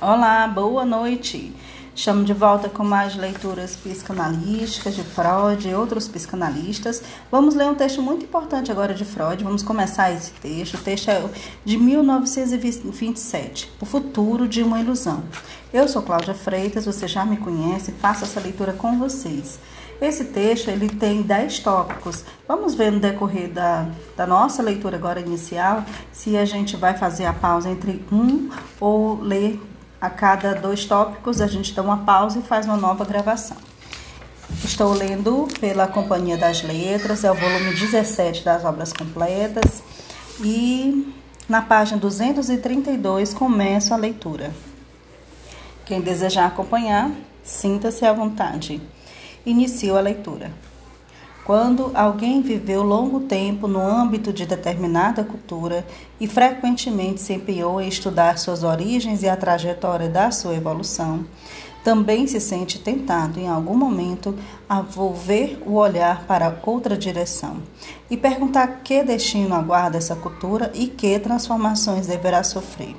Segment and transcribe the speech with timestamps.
[0.00, 1.54] Olá, boa noite.
[1.94, 7.00] Chamo de volta com mais leituras psicanalísticas de Freud e outros psicanalistas.
[7.30, 9.44] Vamos ler um texto muito importante agora de Freud.
[9.44, 10.74] Vamos começar esse texto.
[10.74, 11.24] O texto é
[11.64, 15.22] de 1927, O Futuro de uma Ilusão.
[15.72, 19.60] Eu sou Cláudia Freitas, você já me conhece, faço essa leitura com vocês.
[20.00, 22.24] Esse texto ele tem 10 tópicos.
[22.48, 23.86] Vamos ver no decorrer da,
[24.16, 28.50] da nossa leitura agora inicial se a gente vai fazer a pausa entre um
[28.80, 29.60] ou ler
[30.04, 33.56] a cada dois tópicos, a gente dá uma pausa e faz uma nova gravação.
[34.62, 39.82] Estou lendo pela Companhia das Letras, é o volume 17 das obras completas,
[40.40, 41.10] e
[41.48, 44.52] na página 232 começo a leitura.
[45.86, 47.10] Quem desejar acompanhar,
[47.42, 48.82] sinta-se à vontade.
[49.46, 50.52] Inicio a leitura.
[51.44, 55.86] Quando alguém viveu longo tempo no âmbito de determinada cultura
[56.18, 61.26] e frequentemente se empenhou em estudar suas origens e a trajetória da sua evolução,
[61.84, 64.34] também se sente tentado em algum momento
[64.66, 67.58] a volver o olhar para outra direção
[68.10, 72.96] e perguntar que destino aguarda essa cultura e que transformações deverá sofrer.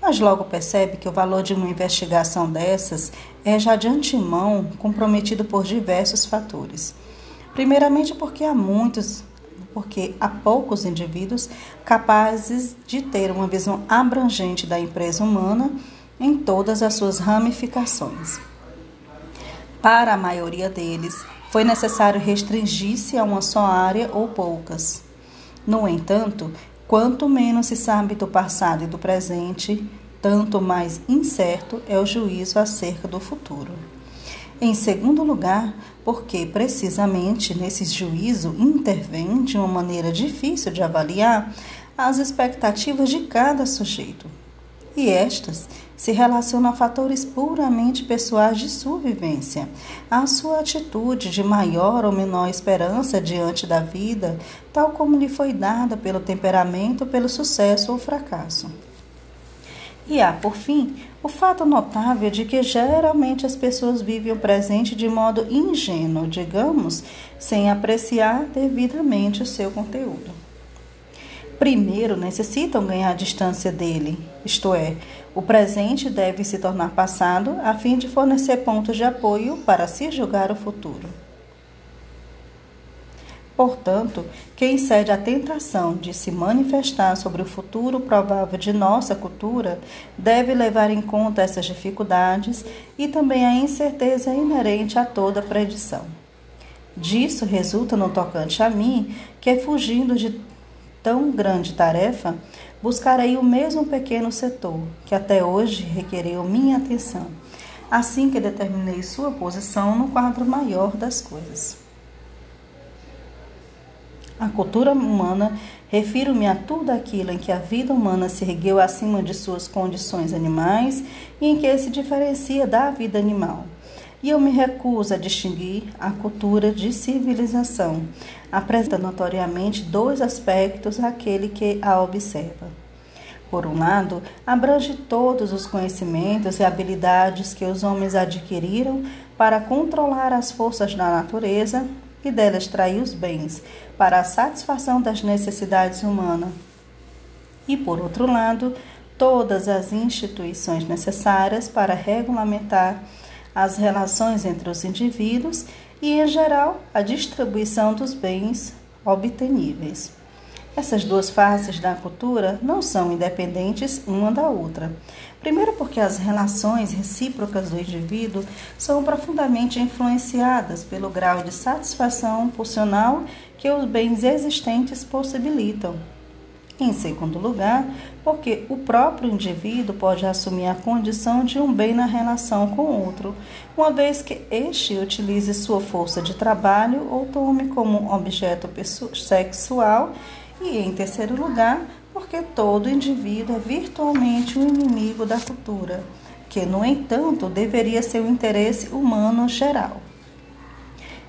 [0.00, 3.12] Mas logo percebe que o valor de uma investigação dessas
[3.44, 6.94] é já de antemão comprometido por diversos fatores.
[7.54, 9.22] Primeiramente porque há muitos,
[9.72, 11.48] porque há poucos indivíduos
[11.84, 15.70] capazes de ter uma visão abrangente da empresa humana
[16.18, 18.40] em todas as suas ramificações.
[19.80, 25.02] Para a maioria deles, foi necessário restringir-se a uma só área ou poucas.
[25.66, 26.50] No entanto,
[26.88, 29.88] quanto menos se sabe do passado e do presente,
[30.20, 33.72] tanto mais incerto é o juízo acerca do futuro.
[34.60, 35.74] Em segundo lugar,
[36.04, 41.52] porque precisamente nesse juízo intervém de uma maneira difícil de avaliar
[41.96, 44.26] as expectativas de cada sujeito.
[44.96, 49.68] E estas se relacionam a fatores puramente pessoais de sua vivência,
[50.08, 54.38] a sua atitude de maior ou menor esperança diante da vida,
[54.72, 58.70] tal como lhe foi dada pelo temperamento, pelo sucesso ou fracasso.
[60.06, 64.94] E há, por fim, o fato notável de que geralmente as pessoas vivem o presente
[64.94, 67.02] de modo ingênuo, digamos,
[67.38, 70.30] sem apreciar devidamente o seu conteúdo.
[71.58, 74.96] Primeiro, necessitam ganhar distância dele, isto é,
[75.34, 80.10] o presente deve se tornar passado a fim de fornecer pontos de apoio para se
[80.10, 81.23] julgar o futuro.
[83.56, 84.26] Portanto,
[84.56, 89.78] quem cede à tentação de se manifestar sobre o futuro provável de nossa cultura
[90.18, 92.64] deve levar em conta essas dificuldades
[92.98, 96.04] e também a incerteza inerente a toda predição.
[96.96, 100.40] Disso resulta no tocante a mim que, fugindo de
[101.00, 102.34] tão grande tarefa,
[102.82, 107.28] buscarei o mesmo pequeno setor que até hoje requereu minha atenção,
[107.88, 111.83] assim que determinei sua posição no quadro maior das coisas.
[114.38, 115.52] A cultura humana
[115.88, 120.32] refiro-me a tudo aquilo em que a vida humana se ergueu acima de suas condições
[120.32, 121.04] animais
[121.40, 123.64] e em que se diferencia da vida animal.
[124.20, 128.02] E eu me recuso a distinguir a cultura de civilização,
[128.50, 132.66] apresenta notoriamente dois aspectos àquele que a observa.
[133.50, 139.04] Por um lado, abrange todos os conhecimentos e habilidades que os homens adquiriram
[139.38, 141.86] para controlar as forças da natureza
[142.24, 143.62] e dela extrair os bens
[143.98, 146.50] para a satisfação das necessidades humanas.
[147.68, 148.74] E, por outro lado,
[149.16, 153.02] todas as instituições necessárias para regulamentar
[153.54, 155.66] as relações entre os indivíduos
[156.02, 158.74] e, em geral, a distribuição dos bens
[159.04, 160.23] obteníveis.
[160.76, 164.92] Essas duas faces da cultura não são independentes uma da outra.
[165.40, 168.44] Primeiro, porque as relações recíprocas do indivíduo
[168.76, 173.22] são profundamente influenciadas pelo grau de satisfação pulsional
[173.56, 175.94] que os bens existentes possibilitam.
[176.80, 177.86] Em segundo lugar,
[178.24, 183.32] porque o próprio indivíduo pode assumir a condição de um bem na relação com outro,
[183.76, 188.68] uma vez que este utilize sua força de trabalho ou tome como objeto
[189.14, 190.12] sexual
[190.64, 191.80] e, em terceiro lugar,
[192.12, 196.02] porque todo indivíduo é virtualmente um inimigo da cultura,
[196.48, 200.00] que, no entanto, deveria ser o interesse humano geral.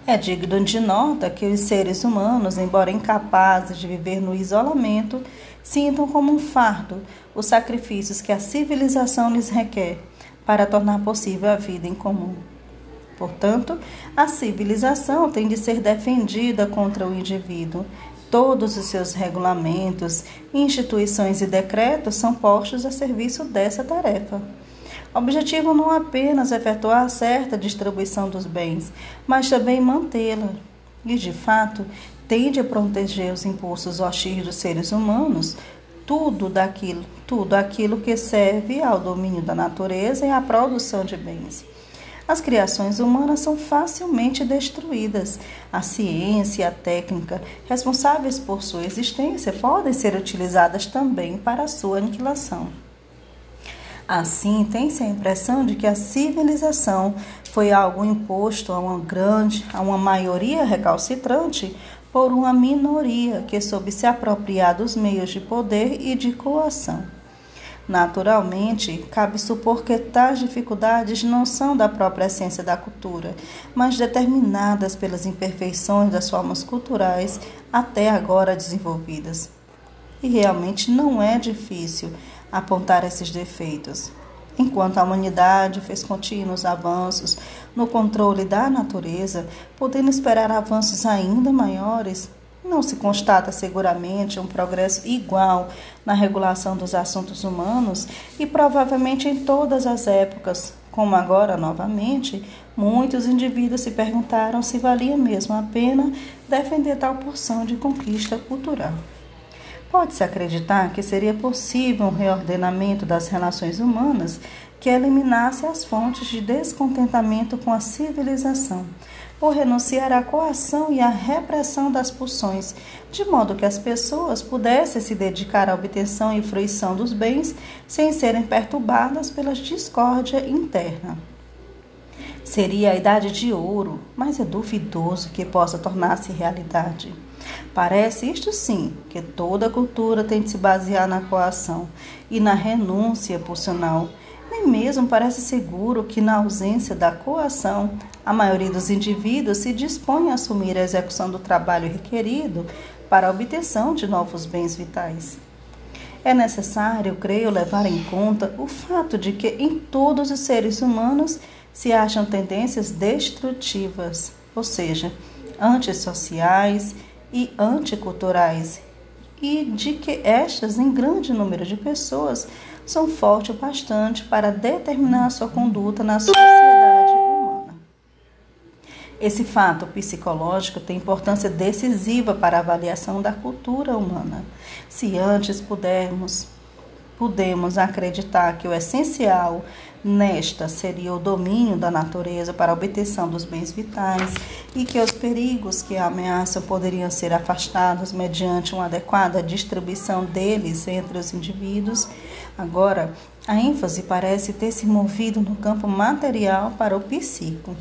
[0.07, 5.21] É digno de nota que os seres humanos, embora incapazes de viver no isolamento,
[5.63, 7.01] sintam como um fardo
[7.33, 9.97] os sacrifícios que a civilização lhes requer
[10.45, 12.35] para tornar possível a vida em comum.
[13.17, 13.79] Portanto,
[14.15, 17.83] a civilização tem de ser defendida contra o indivíduo
[18.35, 24.41] Todos os seus regulamentos, instituições e decretos são postos a serviço dessa tarefa.
[25.13, 28.91] Objetivo não apenas efetuar certa distribuição dos bens,
[29.25, 30.49] mas também mantê-la.
[31.05, 31.85] E, de fato,
[32.27, 35.55] tende a proteger os impulsos hostis dos seres humanos,
[36.05, 41.63] tudo daquilo, tudo aquilo que serve ao domínio da natureza e à produção de bens.
[42.27, 45.39] As criações humanas são facilmente destruídas.
[45.71, 51.99] A ciência e a técnica responsáveis por sua existência podem ser utilizadas também para sua
[51.99, 52.69] aniquilação.
[54.07, 57.15] Assim, tem-se a impressão de que a civilização
[57.51, 61.75] foi algo imposto a uma grande, a uma maioria recalcitrante
[62.11, 67.14] por uma minoria que soube se apropriar dos meios de poder e de coação.
[67.87, 73.35] Naturalmente, cabe supor que tais dificuldades não são da própria essência da cultura,
[73.75, 77.39] mas determinadas pelas imperfeições das formas culturais
[77.71, 79.51] até agora desenvolvidas.
[80.23, 82.11] E realmente não é difícil
[82.51, 84.11] apontar esses defeitos.
[84.57, 87.37] Enquanto a humanidade fez contínuos avanços
[87.75, 89.45] no controle da natureza,
[89.77, 92.29] podendo esperar avanços ainda maiores,
[92.67, 95.69] não se constata seguramente um progresso igual
[96.05, 98.07] na regulação dos assuntos humanos
[98.39, 102.43] e provavelmente em todas as épocas, como agora novamente,
[102.75, 106.11] muitos indivíduos se perguntaram se valia mesmo a pena
[106.49, 108.93] defender tal porção de conquista cultural.
[109.91, 114.39] Pode-se acreditar que seria possível um reordenamento das relações humanas
[114.79, 118.85] que eliminasse as fontes de descontentamento com a civilização,
[119.39, 122.75] por renunciar à coação e à repressão das pulsões,
[123.11, 127.55] de modo que as pessoas pudessem se dedicar à obtenção e fruição dos bens
[127.87, 131.17] sem serem perturbadas pela discórdia interna.
[132.43, 137.13] Seria a idade de ouro, mas é duvidoso que possa tornar-se realidade.
[137.73, 141.89] Parece isto sim, que toda cultura tem de se basear na coação
[142.29, 144.09] e na renúncia pulsional.
[144.49, 147.91] Nem mesmo parece seguro que, na ausência da coação,
[148.25, 152.65] a maioria dos indivíduos se dispõe a assumir a execução do trabalho requerido
[153.09, 155.37] para a obtenção de novos bens vitais.
[156.23, 161.39] É necessário, creio, levar em conta o fato de que em todos os seres humanos
[161.71, 165.11] se acham tendências destrutivas, ou seja,
[165.61, 166.95] antissociais
[167.31, 168.81] e anticulturais,
[169.41, 172.47] e de que estas, em grande número de pessoas,
[172.85, 177.75] são fortes o bastante para determinar sua conduta na sociedade humana.
[179.19, 184.43] Esse fato psicológico tem importância decisiva para a avaliação da cultura humana.
[184.89, 186.47] Se antes pudermos
[187.17, 189.63] podemos acreditar que o essencial
[190.03, 194.33] nesta seria o domínio da natureza para a obtenção dos bens vitais
[194.75, 200.87] e que os perigos que a ameaçam poderiam ser afastados mediante uma adequada distribuição deles
[200.87, 202.07] entre os indivíduos.
[202.55, 203.13] Agora,
[203.47, 207.75] a ênfase parece ter se movido no campo material para o psíquico.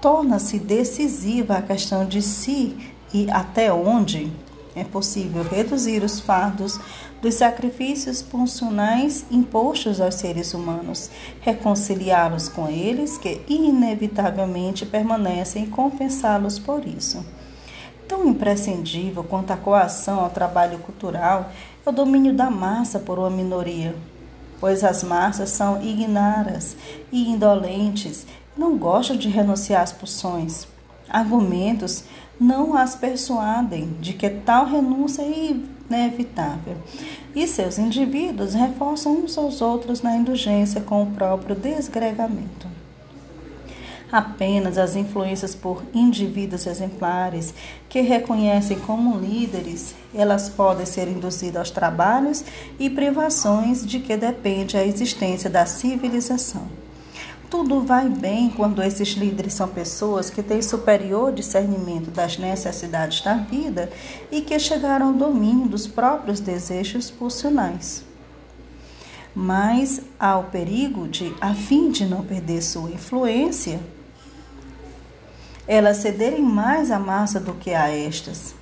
[0.00, 2.76] Torna-se decisiva a questão de se
[3.14, 4.32] e até onde
[4.74, 6.80] é possível reduzir os fardos
[7.22, 11.08] dos sacrifícios funcionais impostos aos seres humanos,
[11.40, 17.24] reconciliá-los com eles que inevitavelmente permanecem e compensá-los por isso.
[18.08, 21.52] Tão imprescindível quanto a coação ao trabalho cultural
[21.86, 23.94] é o domínio da massa por uma minoria,
[24.58, 26.76] pois as massas são ignaras
[27.12, 30.66] e indolentes, não gostam de renunciar às pulsões.
[31.08, 32.02] Argumentos
[32.40, 35.54] não as persuadem de que tal renúncia é
[35.92, 36.76] inevitável.
[37.34, 42.66] E seus indivíduos reforçam uns aos outros na indulgência com o próprio desgregamento.
[44.10, 47.54] Apenas as influências por indivíduos exemplares
[47.88, 52.44] que reconhecem como líderes, elas podem ser induzidas aos trabalhos
[52.78, 56.66] e privações de que depende a existência da civilização.
[57.52, 63.34] Tudo vai bem quando esses líderes são pessoas que têm superior discernimento das necessidades da
[63.34, 63.90] vida
[64.30, 68.06] e que chegaram ao domínio dos próprios desejos pulsionais.
[69.34, 73.80] Mas há o perigo de, a fim de não perder sua influência,
[75.68, 78.54] elas cederem mais à massa do que a estas.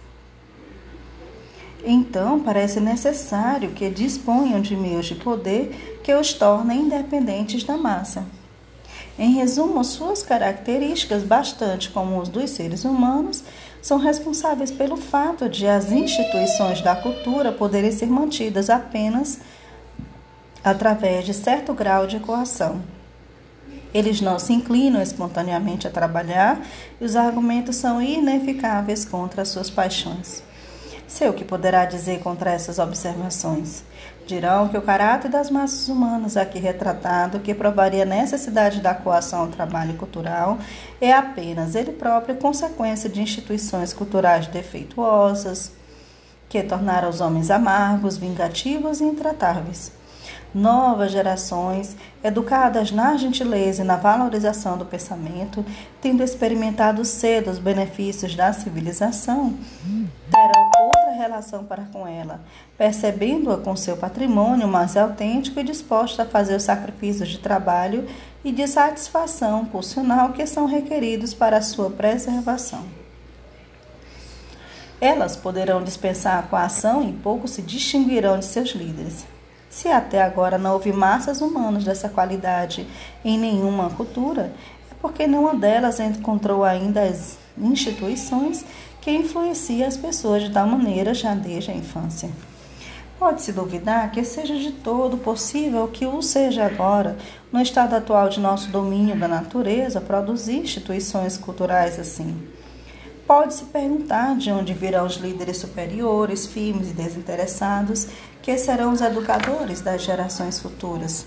[1.85, 8.40] Então, parece necessário que disponham de meios de poder que os tornem independentes da massa.
[9.19, 13.43] Em resumo, suas características, bastante como os dos seres humanos,
[13.83, 19.41] são responsáveis pelo fato de as instituições da cultura poderem ser mantidas apenas
[20.63, 22.83] através de certo grau de coação.
[23.93, 26.61] Eles não se inclinam espontaneamente a trabalhar
[27.01, 30.43] e os argumentos são ineficáveis contra as suas paixões.
[31.09, 33.83] Sei o que poderá dizer contra essas observações.
[34.31, 39.41] Dirão que o caráter das massas humanas aqui retratado, que provaria a necessidade da coação
[39.41, 40.57] ao trabalho cultural,
[41.01, 45.73] é apenas ele próprio consequência de instituições culturais defeituosas,
[46.49, 49.91] que tornaram os homens amargos, vingativos e intratáveis
[50.55, 55.65] novas gerações, educadas na gentileza e na valorização do pensamento,
[56.01, 59.55] tendo experimentado cedo os benefícios da civilização,
[60.31, 62.41] terão outra relação para com ela,
[62.77, 68.07] percebendo-a com seu patrimônio mais autêntico e dispostos a fazer os sacrifícios de trabalho
[68.45, 72.85] e de satisfação pulsional que são requeridos para a sua preservação.
[75.01, 79.25] Elas poderão dispensar a ação e pouco se distinguirão de seus líderes.
[79.71, 82.85] Se até agora não houve massas humanas dessa qualidade
[83.25, 84.53] em nenhuma cultura,
[84.91, 88.65] é porque nenhuma delas encontrou ainda as instituições
[89.01, 92.29] que influenciam as pessoas de tal maneira já desde a infância.
[93.17, 97.17] Pode-se duvidar que seja de todo possível que o seja agora,
[97.53, 102.43] no estado atual de nosso domínio da natureza, produzir instituições culturais assim.
[103.31, 108.09] Pode-se perguntar de onde virão os líderes superiores, firmes e desinteressados,
[108.43, 111.25] que serão os educadores das gerações futuras.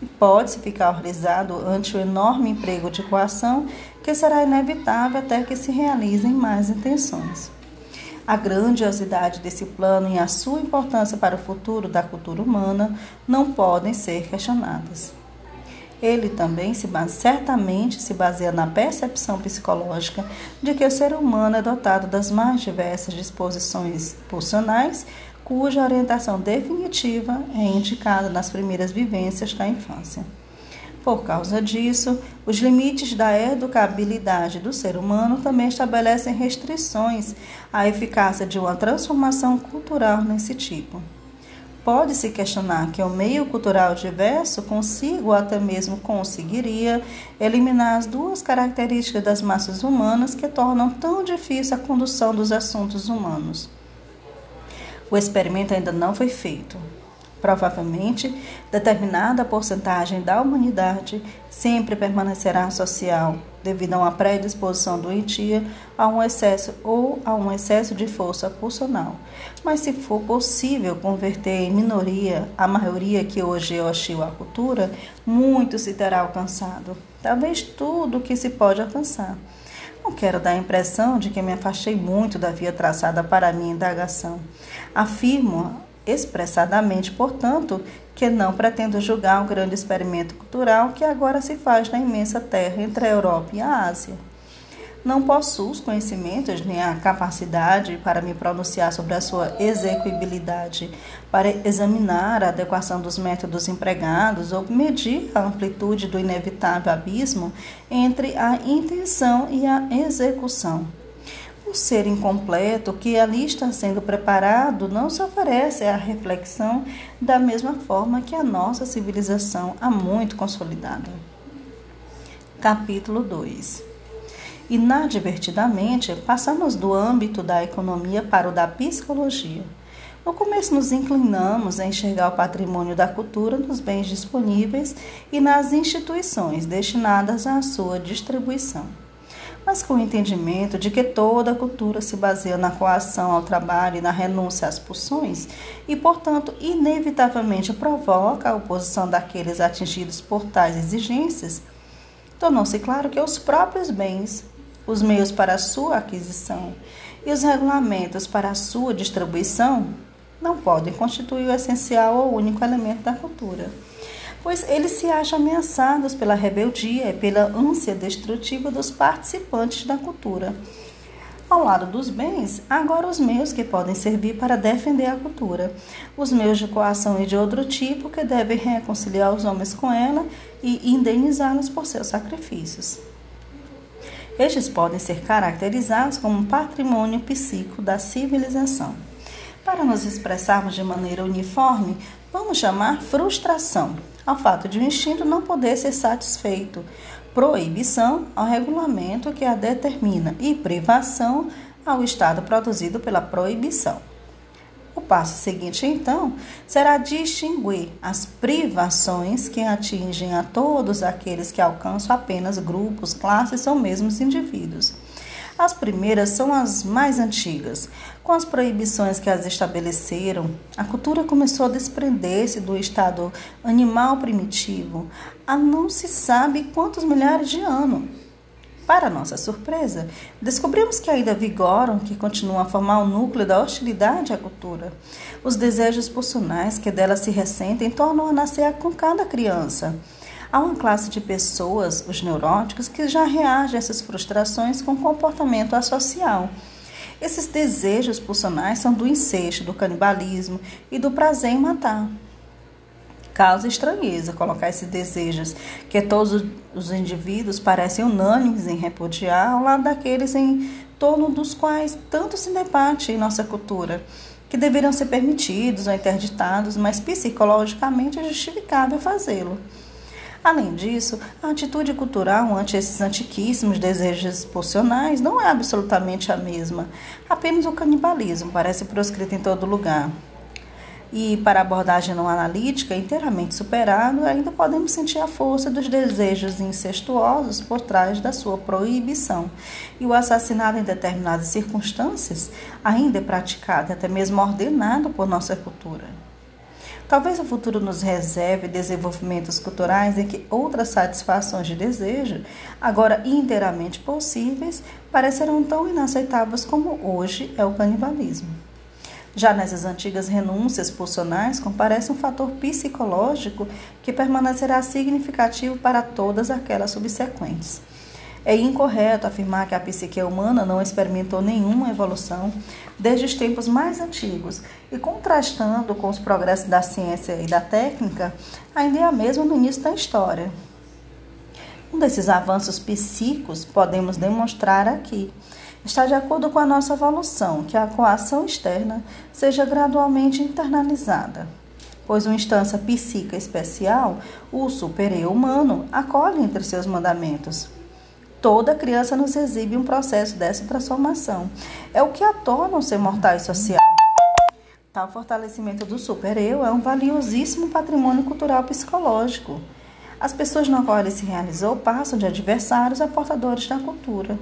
[0.00, 3.66] E pode-se ficar horrorizado ante o enorme emprego de coação
[4.04, 7.50] que será inevitável até que se realizem mais intenções.
[8.24, 13.50] A grandiosidade desse plano e a sua importância para o futuro da cultura humana não
[13.50, 15.12] podem ser questionadas.
[16.02, 20.24] Ele também se base, certamente se baseia na percepção psicológica
[20.62, 25.06] de que o ser humano é dotado das mais diversas disposições pulsionais
[25.46, 30.24] cuja orientação definitiva é indicada nas primeiras vivências da infância.
[31.04, 37.36] Por causa disso, os limites da educabilidade do ser humano também estabelecem restrições
[37.72, 41.00] à eficácia de uma transformação cultural nesse tipo.
[41.86, 47.00] Pode-se questionar que o meio cultural diverso consiga ou até mesmo conseguiria
[47.40, 53.08] eliminar as duas características das massas humanas que tornam tão difícil a condução dos assuntos
[53.08, 53.70] humanos
[55.10, 56.76] o experimento ainda não foi feito.
[57.46, 58.34] Provavelmente,
[58.72, 65.62] determinada porcentagem da humanidade sempre permanecerá social, devido a uma predisposição doentia
[65.96, 69.14] a um excesso ou a um excesso de força pulsional.
[69.62, 74.90] Mas se for possível converter em minoria a maioria que hoje é hostil à cultura,
[75.24, 76.96] muito se terá alcançado.
[77.22, 79.38] Talvez tudo o que se pode alcançar.
[80.02, 83.52] Não quero dar a impressão de que me afastei muito da via traçada para a
[83.52, 84.40] minha indagação.
[84.92, 87.82] Afirmo expressadamente, portanto,
[88.14, 92.82] que não pretendo julgar um grande experimento cultural que agora se faz na imensa terra
[92.82, 94.14] entre a Europa e a Ásia.
[95.06, 100.90] Não possuo os conhecimentos nem a capacidade para me pronunciar sobre a sua execuibilidade,
[101.30, 107.52] para examinar a adequação dos métodos empregados ou medir a amplitude do inevitável abismo
[107.88, 110.86] entre a intenção e a execução.
[111.66, 116.84] O ser incompleto que ali está sendo preparado não se oferece à reflexão
[117.20, 121.10] da mesma forma que a nossa civilização há muito consolidada.
[122.60, 123.82] Capítulo 2
[124.70, 129.64] Inadvertidamente, passamos do âmbito da economia para o da psicologia.
[130.24, 134.94] No começo, nos inclinamos a enxergar o patrimônio da cultura nos bens disponíveis
[135.32, 139.05] e nas instituições destinadas à sua distribuição.
[139.66, 144.00] Mas com o entendimento de que toda cultura se baseia na coação ao trabalho e
[144.00, 145.48] na renúncia às pulsões,
[145.88, 151.60] e, portanto, inevitavelmente provoca a oposição daqueles atingidos por tais exigências,
[152.38, 154.44] tornou-se claro que os próprios bens
[154.86, 156.72] os meios para sua aquisição
[157.24, 159.88] e os regulamentos para sua distribuição
[160.40, 163.68] não podem constituir o essencial ou único elemento da cultura,
[164.46, 170.54] pois eles se acham ameaçados pela rebeldia e pela ânsia destrutiva dos participantes da cultura.
[171.50, 175.74] Ao lado dos bens, agora os meios que podem servir para defender a cultura,
[176.16, 180.24] os meios de coação e de outro tipo que devem reconciliar os homens com ela
[180.62, 183.00] e indenizá-los por seus sacrifícios.
[184.38, 188.94] Estes podem ser caracterizados como patrimônio psíquico da civilização.
[189.64, 191.96] Para nos expressarmos de maneira uniforme,
[192.32, 196.84] vamos chamar frustração ao fato de o um instinto não poder ser satisfeito,
[197.32, 201.48] proibição ao regulamento que a determina e privação
[201.84, 204.00] ao estado produzido pela proibição.
[204.94, 206.32] O passo seguinte, então,
[206.66, 213.74] será distinguir as privações que atingem a todos aqueles que alcançam apenas grupos, classes ou
[213.74, 214.94] mesmo indivíduos.
[215.58, 217.88] As primeiras são as mais antigas.
[218.22, 223.32] Com as proibições que as estabeleceram, a cultura começou a desprender-se do estado
[223.64, 225.10] animal primitivo
[225.46, 228.02] há não se sabe quantos milhares de anos.
[228.86, 230.06] Para nossa surpresa,
[230.40, 234.92] descobrimos que ainda vigoram, que continuam a formar o núcleo da hostilidade à cultura.
[235.42, 239.96] Os desejos pulsionais que dela se ressentem tornam a nascer com cada criança.
[240.52, 245.74] Há uma classe de pessoas, os neuróticos, que já reagem a essas frustrações com comportamento
[245.74, 246.48] associal.
[247.20, 250.60] Esses desejos pulsionais são do incesto, do canibalismo
[250.90, 252.08] e do prazer em matar
[253.36, 255.54] causa estranheza colocar esses desejos
[255.90, 256.42] que todos
[256.74, 262.50] os indivíduos parecem unânimes em repudiar ao lado daqueles em torno dos quais tanto se
[262.50, 264.02] debate em nossa cultura,
[264.48, 269.58] que deveriam ser permitidos ou interditados, mas psicologicamente é justificável fazê-lo.
[270.46, 276.86] Além disso, a atitude cultural ante esses antiquíssimos desejos pulsionais não é absolutamente a mesma.
[277.28, 280.08] Apenas o canibalismo parece proscrito em todo lugar
[281.12, 286.60] e para a abordagem não analítica, inteiramente superado, ainda podemos sentir a força dos desejos
[286.60, 289.50] incestuosos por trás da sua proibição.
[289.98, 292.52] E o assassinato em determinadas circunstâncias
[292.84, 296.25] ainda é praticado, até mesmo ordenado por nossa cultura.
[297.08, 302.44] Talvez o futuro nos reserve desenvolvimentos culturais em que outras satisfações de desejo,
[302.80, 304.82] agora inteiramente possíveis,
[305.12, 308.48] parecerão tão inaceitáveis como hoje é o canibalismo.
[309.36, 313.68] Já nessas antigas renúncias pulsionais, comparece um fator psicológico
[314.02, 317.82] que permanecerá significativo para todas aquelas subsequentes.
[318.48, 322.52] É incorreto afirmar que a psique humana não experimentou nenhuma evolução
[322.96, 324.62] desde os tempos mais antigos
[324.92, 328.32] e, contrastando com os progressos da ciência e da técnica,
[328.72, 330.48] ainda é a mesma no início da história.
[331.92, 335.32] Um desses avanços psíquicos podemos demonstrar aqui
[335.84, 341.48] está de acordo com a nossa evolução que a coação externa seja gradualmente internalizada,
[342.06, 344.18] pois uma instância psíquica especial,
[344.52, 347.74] o super-eu humano, acolhe entre seus mandamentos.
[348.40, 351.50] Toda criança nos exibe um processo dessa transformação.
[351.92, 353.80] É o que a torna um ser mortal e social.
[354.92, 359.60] Tal fortalecimento do super-eu é um valiosíssimo patrimônio cultural psicológico.
[360.18, 364.38] As pessoas na qual ele se realizou passam de adversários a portadores da cultura.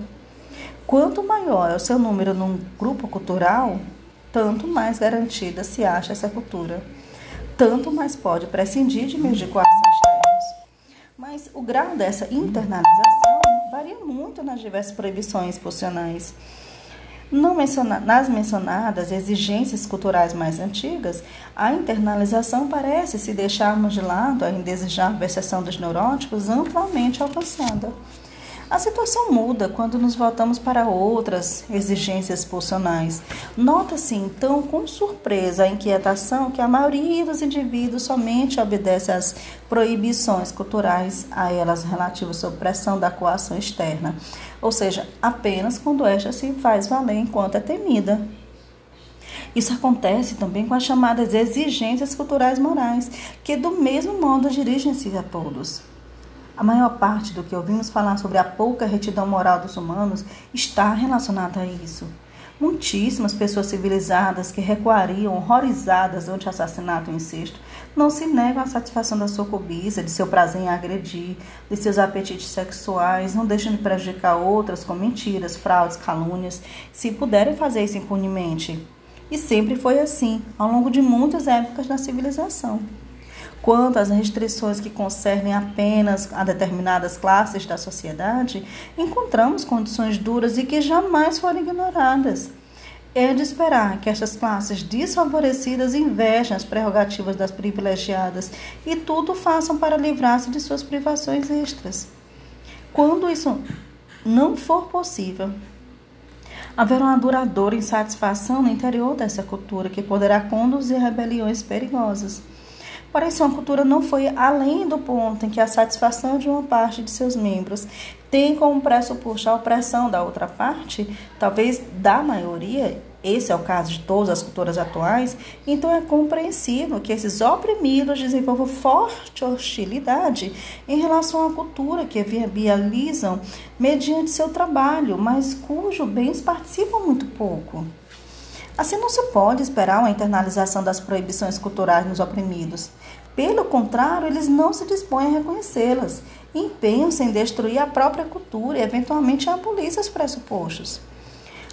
[0.87, 3.81] Quanto maior é o seu número num grupo cultural,
[4.33, 6.83] tanto mais garantida se acha essa cultura,
[7.57, 10.45] tanto mais pode prescindir de meios de coação externos.
[11.17, 13.34] Mas o grau dessa internalização
[13.75, 16.33] varia muito nas diversas proibições posicionais.
[17.29, 21.25] Menciona, nas mencionadas exigências culturais mais antigas,
[21.57, 27.93] a internalização parece, se deixarmos de lado a indesejável exceção dos neuróticos, amplamente alcançada.
[28.71, 33.23] A situação muda quando nos voltamos para outras exigências pulsionais.
[33.57, 39.37] Nota-se então com surpresa a inquietação que a maioria dos indivíduos somente obedece às
[39.69, 44.17] proibições culturais a elas relativas à pressão da coação externa,
[44.63, 48.27] ou seja, apenas quando esta se faz valer enquanto é temida.
[49.55, 53.11] Isso acontece também com as chamadas exigências culturais morais,
[53.45, 55.94] que do mesmo modo dirigem-se a todos.
[56.57, 60.95] A maior parte do que ouvimos falar sobre a pouca retidão moral dos humanos está
[60.95, 62.07] relacionada a isso.
[62.61, 67.59] Muitíssimas pessoas civilizadas que recuariam horrorizadas ante assassinato e incesto
[67.97, 71.37] não se negam à satisfação da sua cobiça, de seu prazer em agredir,
[71.69, 76.63] de seus apetites sexuais, não deixam de prejudicar outras com mentiras, fraudes, calúnias,
[76.93, 78.87] se puderem fazer isso impunemente.
[79.29, 82.81] E sempre foi assim, ao longo de muitas épocas da civilização.
[83.65, 88.63] Quanto às restrições que concernem apenas a determinadas classes da sociedade,
[88.99, 92.51] encontramos condições duras e que jamais foram ignoradas.
[93.15, 98.51] É de esperar que estas classes desfavorecidas invejem as prerrogativas das privilegiadas
[98.85, 102.07] e tudo façam para livrar-se de suas privações extras.
[102.93, 103.59] Quando isso
[104.27, 105.51] não for possível,
[106.77, 112.43] haverá uma duradoura insatisfação no interior dessa cultura que poderá conduzir a rebeliões perigosas.
[113.15, 117.01] Porém, sua cultura não foi além do ponto em que a satisfação de uma parte
[117.01, 117.87] de seus membros
[118.29, 123.93] tem como pressuposto a opressão da outra parte, talvez da maioria, esse é o caso
[123.93, 130.53] de todas as culturas atuais, então é compreensível que esses oprimidos desenvolvam forte hostilidade
[130.89, 133.41] em relação à cultura que viabilizam
[133.79, 137.87] mediante seu trabalho, mas cujo bens participam muito pouco.
[138.77, 142.91] Assim, não se pode esperar uma internalização das proibições culturais nos oprimidos.
[143.37, 146.23] Pelo contrário, eles não se dispõem a reconhecê-las
[146.55, 151.01] empenham-se em destruir a própria cultura e, eventualmente, abolir seus pressupostos.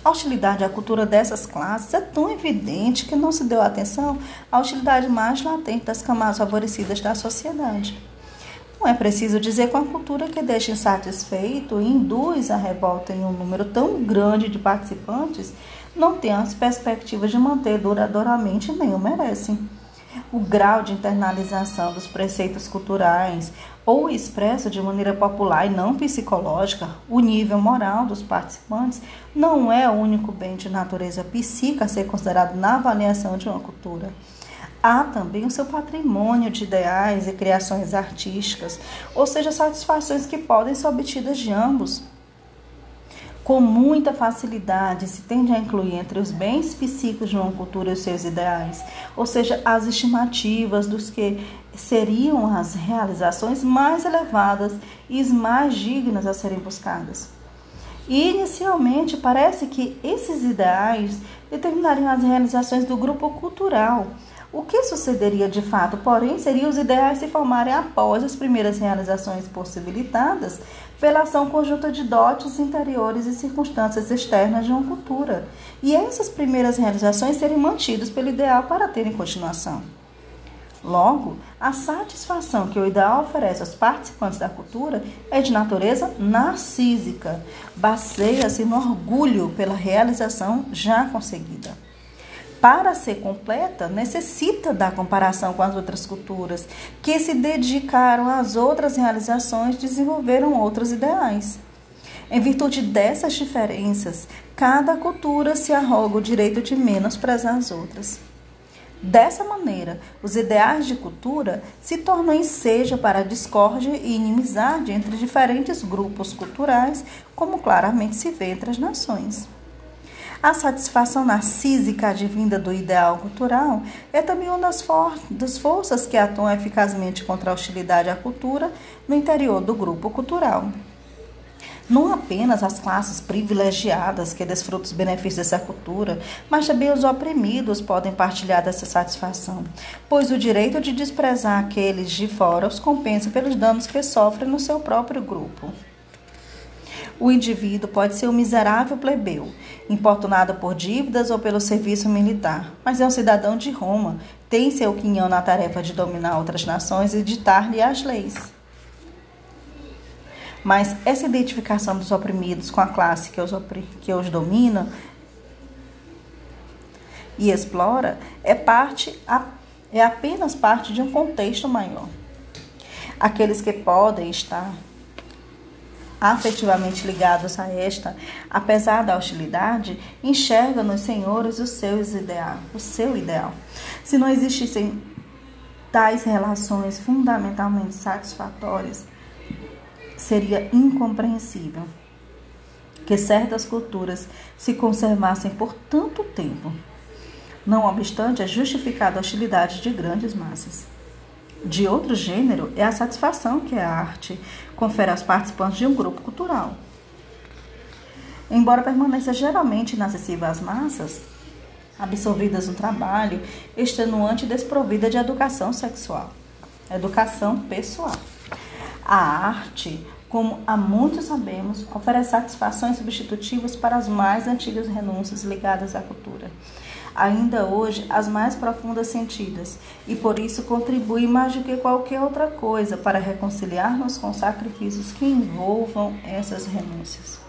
[0.04, 4.18] A hostilidade à cultura dessas classes é tão evidente que não se deu atenção
[4.52, 7.96] à hostilidade mais latente das camadas favorecidas da sociedade.
[8.80, 13.24] Não é preciso dizer que uma cultura que deixa insatisfeito e induz a revolta em
[13.24, 15.54] um número tão grande de participantes
[15.95, 19.69] não tem as perspectivas de manter duradouramente nem o merecem.
[20.32, 23.51] O grau de internalização dos preceitos culturais,
[23.86, 29.01] ou expresso de maneira popular e não psicológica, o nível moral dos participantes
[29.36, 33.60] não é o único bem de natureza psíquica a ser considerado na avaliação de uma
[33.60, 34.10] cultura.
[34.84, 38.80] Há também o seu patrimônio de ideais e criações artísticas,
[39.13, 42.01] ou seja, satisfações que podem ser obtidas de ambos
[43.43, 47.99] com muita facilidade se tende a incluir entre os bens psíquicos de uma cultura os
[47.99, 48.84] seus ideais,
[49.15, 51.39] ou seja, as estimativas dos que
[51.75, 54.73] seriam as realizações mais elevadas
[55.10, 57.30] e mais dignas a serem buscadas.
[58.08, 61.17] E inicialmente parece que esses ideais
[61.49, 64.08] determinariam as realizações do grupo cultural,
[64.54, 69.47] o que sucederia de fato, porém, seria os ideais se formarem após as primeiras realizações
[69.47, 70.60] possibilitadas
[71.02, 75.48] pela ação conjunta de dotes interiores e circunstâncias externas de uma cultura,
[75.82, 79.82] e essas primeiras realizações serem mantidas pelo ideal para terem continuação.
[80.84, 87.44] Logo, a satisfação que o ideal oferece aos participantes da cultura é de natureza narcísica,
[87.76, 91.72] baseia-se no orgulho pela realização já conseguida
[92.62, 96.67] para ser completa, necessita da comparação com as outras culturas,
[97.02, 101.58] que se dedicaram às outras realizações, desenvolveram outros ideais.
[102.30, 108.19] Em virtude dessas diferenças, cada cultura se arroga o direito de menosprezar as outras.
[109.02, 115.17] Dessa maneira, os ideais de cultura se tornam ensejo para a discórdia e inimizade entre
[115.17, 117.04] diferentes grupos culturais,
[117.36, 119.47] como claramente se vê entre as nações.
[120.43, 126.17] A satisfação narcísica advinda do ideal cultural é também uma das, for das forças que
[126.17, 128.71] atuam eficazmente contra a hostilidade à cultura
[129.08, 130.69] no interior do grupo cultural.
[131.88, 137.80] Não apenas as classes privilegiadas que desfrutam os benefícios dessa cultura, mas também os oprimidos
[137.80, 139.63] podem partilhar dessa satisfação,
[140.10, 144.60] pois o direito de desprezar aqueles de fora os compensa pelos danos que sofrem no
[144.60, 145.71] seu próprio grupo.
[147.21, 149.51] O indivíduo pode ser um miserável plebeu,
[149.88, 154.17] importunado por dívidas ou pelo serviço militar, mas é um cidadão de Roma,
[154.49, 158.51] tem seu quinhão na tarefa de dominar outras nações e ditar-lhe as leis.
[160.63, 163.51] Mas essa identificação dos oprimidos com a classe que os,
[164.01, 164.91] que os domina
[167.38, 169.15] e explora é parte
[169.93, 172.10] é apenas parte de um contexto maior.
[173.19, 174.73] Aqueles que podem estar
[176.21, 178.15] afetivamente ligados a esta,
[178.47, 183.51] apesar da hostilidade, enxergam nos senhores os seus ideal, o seu ideal.
[184.03, 185.01] Se não existissem
[185.91, 189.07] tais relações fundamentalmente satisfatórias,
[190.15, 191.84] seria incompreensível
[193.03, 196.71] que certas culturas se conservassem por tanto tempo.
[197.65, 200.90] Não obstante, é justificada a hostilidade de grandes massas
[201.63, 204.39] de outro gênero é a satisfação que a arte
[204.76, 206.74] confere aos participantes de um grupo cultural.
[208.50, 211.21] Embora permaneça geralmente inacessível às massas,
[211.97, 213.41] absorvidas no trabalho,
[213.78, 216.32] extenuante e desprovida de educação sexual,
[216.89, 218.15] educação pessoal.
[219.06, 225.95] A arte, como há muito sabemos, oferece satisfações substitutivas para as mais antigas renúncias ligadas
[225.95, 226.50] à cultura
[227.15, 232.47] ainda hoje as mais profundas sentidas, e por isso contribui mais do que qualquer outra
[232.47, 237.39] coisa para reconciliar-nos com sacrifícios que envolvam essas renúncias.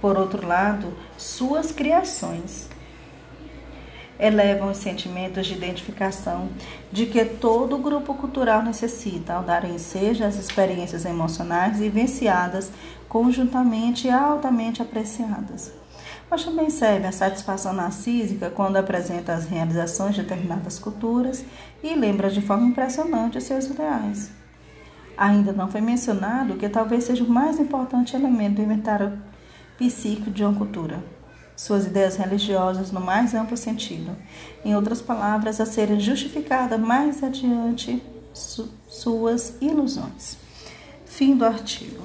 [0.00, 2.68] Por outro lado, suas criações
[4.18, 6.48] elevam os sentimentos de identificação
[6.90, 12.70] de que todo grupo cultural necessita ao dar ensejo às experiências emocionais vivenciadas
[13.08, 15.72] conjuntamente e altamente apreciadas
[16.30, 21.44] mas também serve a satisfação narcísica quando apresenta as realizações de determinadas culturas
[21.82, 24.30] e lembra de forma impressionante os seus ideais.
[25.16, 29.18] Ainda não foi mencionado que talvez seja o mais importante elemento do inventário
[29.78, 31.02] psíquico de uma cultura,
[31.56, 34.14] suas ideias religiosas no mais amplo sentido.
[34.64, 40.38] Em outras palavras, a serem justificadas mais adiante su suas ilusões.
[41.04, 42.02] Fim do artigo.